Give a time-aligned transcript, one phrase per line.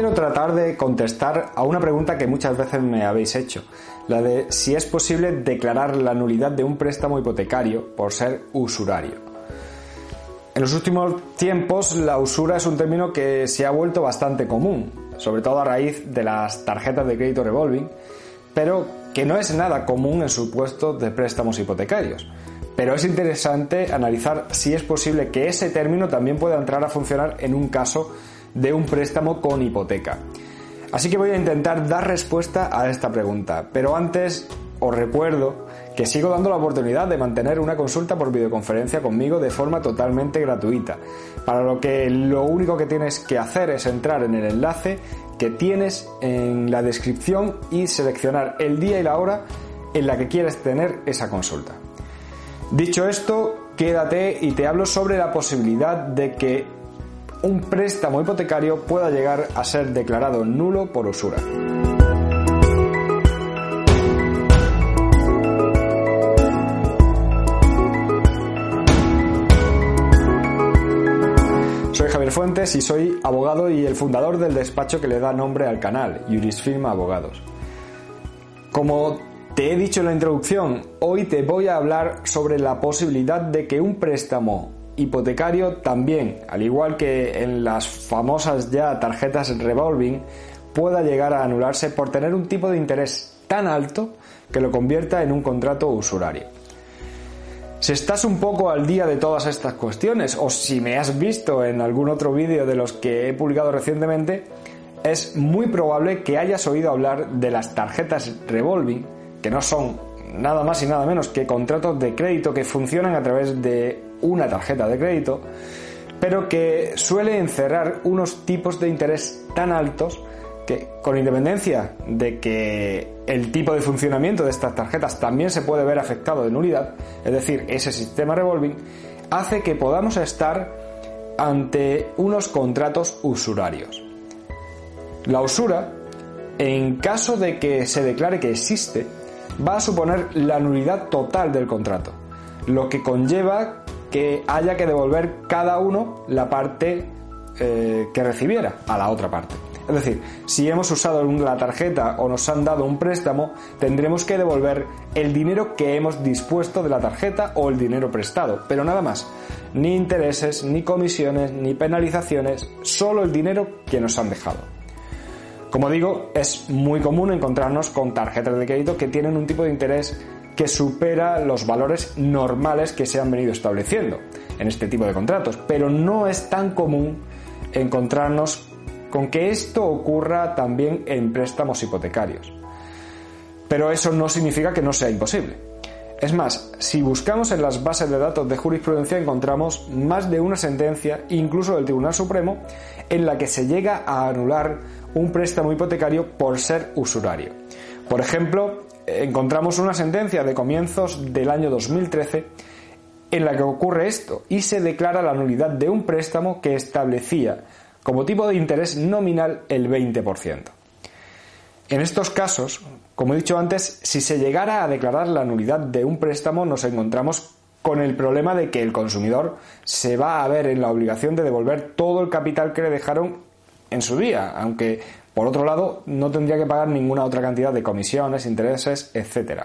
[0.00, 3.64] Quiero tratar de contestar a una pregunta que muchas veces me habéis hecho,
[4.08, 9.16] la de si es posible declarar la nulidad de un préstamo hipotecario por ser usurario.
[10.54, 14.90] En los últimos tiempos la usura es un término que se ha vuelto bastante común,
[15.18, 17.90] sobre todo a raíz de las tarjetas de crédito revolving,
[18.54, 22.26] pero que no es nada común en supuestos de préstamos hipotecarios.
[22.74, 27.36] Pero es interesante analizar si es posible que ese término también pueda entrar a funcionar
[27.40, 28.14] en un caso
[28.54, 30.18] de un préstamo con hipoteca.
[30.92, 34.48] Así que voy a intentar dar respuesta a esta pregunta, pero antes
[34.80, 39.50] os recuerdo que sigo dando la oportunidad de mantener una consulta por videoconferencia conmigo de
[39.50, 40.96] forma totalmente gratuita,
[41.44, 44.98] para lo que lo único que tienes que hacer es entrar en el enlace
[45.38, 49.44] que tienes en la descripción y seleccionar el día y la hora
[49.94, 51.72] en la que quieres tener esa consulta.
[52.70, 56.79] Dicho esto, quédate y te hablo sobre la posibilidad de que
[57.42, 61.38] un préstamo hipotecario pueda llegar a ser declarado nulo por usura.
[71.92, 75.66] Soy Javier Fuentes y soy abogado y el fundador del despacho que le da nombre
[75.66, 77.42] al canal, Jurisfirma Abogados.
[78.70, 79.18] Como
[79.54, 83.66] te he dicho en la introducción, hoy te voy a hablar sobre la posibilidad de
[83.66, 90.22] que un préstamo hipotecario también, al igual que en las famosas ya tarjetas revolving,
[90.72, 94.10] pueda llegar a anularse por tener un tipo de interés tan alto
[94.52, 96.44] que lo convierta en un contrato usurario.
[97.80, 101.64] Si estás un poco al día de todas estas cuestiones o si me has visto
[101.64, 104.44] en algún otro vídeo de los que he publicado recientemente,
[105.02, 109.06] es muy probable que hayas oído hablar de las tarjetas revolving,
[109.40, 109.98] que no son
[110.34, 114.48] nada más y nada menos que contratos de crédito que funcionan a través de una
[114.48, 115.40] tarjeta de crédito,
[116.20, 120.20] pero que suele encerrar unos tipos de interés tan altos
[120.66, 125.84] que, con independencia de que el tipo de funcionamiento de estas tarjetas también se puede
[125.84, 126.94] ver afectado de nulidad,
[127.24, 128.76] es decir, ese sistema revolving,
[129.30, 130.72] hace que podamos estar
[131.38, 134.02] ante unos contratos usurarios.
[135.24, 135.92] La usura,
[136.58, 139.06] en caso de que se declare que existe,
[139.66, 142.12] va a suponer la nulidad total del contrato,
[142.66, 147.06] lo que conlleva que haya que devolver cada uno la parte
[147.58, 149.54] eh, que recibiera a la otra parte.
[149.88, 154.38] Es decir, si hemos usado la tarjeta o nos han dado un préstamo, tendremos que
[154.38, 159.02] devolver el dinero que hemos dispuesto de la tarjeta o el dinero prestado, pero nada
[159.02, 159.26] más.
[159.74, 164.58] Ni intereses, ni comisiones, ni penalizaciones, solo el dinero que nos han dejado.
[165.70, 169.70] Como digo, es muy común encontrarnos con tarjetas de crédito que tienen un tipo de
[169.70, 170.20] interés
[170.56, 174.18] que supera los valores normales que se han venido estableciendo
[174.58, 177.22] en este tipo de contratos, pero no es tan común
[177.72, 178.68] encontrarnos
[179.10, 182.52] con que esto ocurra también en préstamos hipotecarios.
[183.68, 185.70] Pero eso no significa que no sea imposible.
[186.20, 190.56] Es más, si buscamos en las bases de datos de jurisprudencia encontramos más de una
[190.56, 192.58] sentencia, incluso del Tribunal Supremo,
[193.08, 194.80] en la que se llega a anular
[195.14, 197.52] un préstamo hipotecario por ser usurario.
[198.06, 198.82] Por ejemplo,
[199.18, 202.46] encontramos una sentencia de comienzos del año 2013
[203.30, 207.64] en la que ocurre esto y se declara la nulidad de un préstamo que establecía
[208.02, 210.62] como tipo de interés nominal el 20%.
[211.88, 212.80] En estos casos,
[213.14, 216.84] como he dicho antes, si se llegara a declarar la nulidad de un préstamo nos
[216.84, 221.34] encontramos con el problema de que el consumidor se va a ver en la obligación
[221.34, 223.38] de devolver todo el capital que le dejaron
[223.90, 225.00] en su día, aunque
[225.34, 229.62] por otro lado no tendría que pagar ninguna otra cantidad de comisiones, intereses, etc.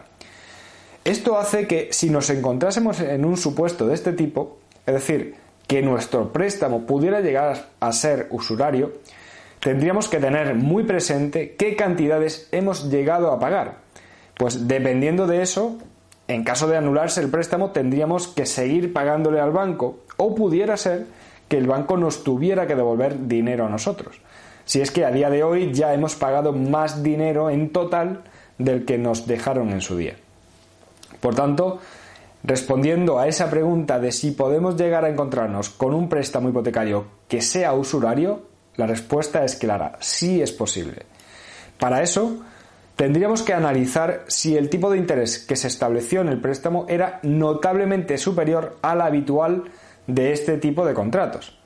[1.03, 5.35] Esto hace que si nos encontrásemos en un supuesto de este tipo, es decir,
[5.67, 8.93] que nuestro préstamo pudiera llegar a ser usurario,
[9.59, 13.77] tendríamos que tener muy presente qué cantidades hemos llegado a pagar.
[14.37, 15.77] Pues dependiendo de eso,
[16.27, 21.05] en caso de anularse el préstamo, tendríamos que seguir pagándole al banco o pudiera ser
[21.47, 24.19] que el banco nos tuviera que devolver dinero a nosotros.
[24.65, 28.23] Si es que a día de hoy ya hemos pagado más dinero en total
[28.57, 30.15] del que nos dejaron en su día.
[31.21, 31.79] Por tanto,
[32.47, 37.41] Respondiendo a esa pregunta de si podemos llegar a encontrarnos con un préstamo hipotecario que
[37.41, 38.43] sea usurario,
[38.75, 41.07] la respuesta es clara, sí es posible.
[41.79, 42.43] Para eso,
[42.95, 47.19] tendríamos que analizar si el tipo de interés que se estableció en el préstamo era
[47.23, 49.63] notablemente superior al habitual
[50.05, 51.57] de este tipo de contratos.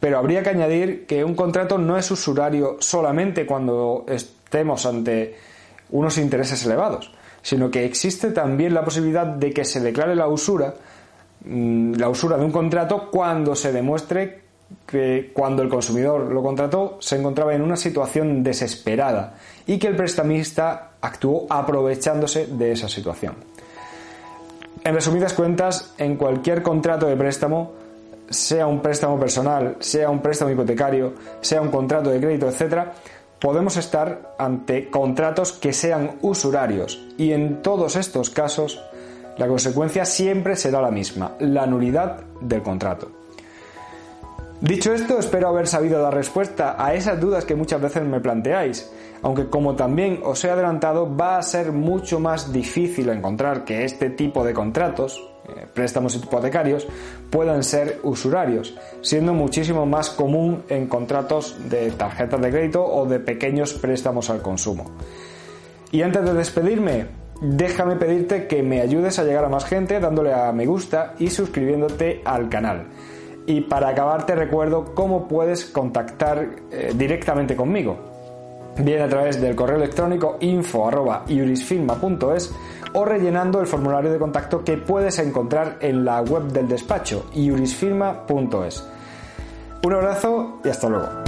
[0.00, 5.36] Pero habría que añadir que un contrato no es usurario solamente cuando estemos ante
[5.90, 7.12] unos intereses elevados,
[7.42, 10.74] sino que existe también la posibilidad de que se declare la usura,
[11.44, 14.48] mm, la usura de un contrato cuando se demuestre
[14.86, 19.34] que cuando el consumidor lo contrató se encontraba en una situación desesperada
[19.66, 23.34] y que el prestamista actuó aprovechándose de esa situación.
[24.84, 27.72] En resumidas cuentas, en cualquier contrato de préstamo,
[28.30, 32.88] sea un préstamo personal, sea un préstamo hipotecario, sea un contrato de crédito, etc.,
[33.38, 38.82] podemos estar ante contratos que sean usurarios y en todos estos casos
[39.36, 43.12] la consecuencia siempre será la misma, la nulidad del contrato.
[44.60, 48.90] Dicho esto, espero haber sabido dar respuesta a esas dudas que muchas veces me planteáis,
[49.22, 54.10] aunque como también os he adelantado, va a ser mucho más difícil encontrar que este
[54.10, 55.24] tipo de contratos,
[55.72, 56.86] préstamos hipotecarios,
[57.30, 63.20] puedan ser usurarios, siendo muchísimo más común en contratos de tarjetas de crédito o de
[63.20, 64.84] pequeños préstamos al consumo.
[65.90, 67.06] Y antes de despedirme,
[67.40, 71.30] déjame pedirte que me ayudes a llegar a más gente dándole a me gusta y
[71.30, 72.86] suscribiéndote al canal.
[73.46, 77.96] Y para acabar te recuerdo cómo puedes contactar eh, directamente conmigo.
[78.76, 82.54] Bien a través del correo electrónico info.iurisfilma.es
[82.92, 88.84] o rellenando el formulario de contacto que puedes encontrar en la web del despacho iurisfilma.es.
[89.82, 91.27] Un abrazo y hasta luego.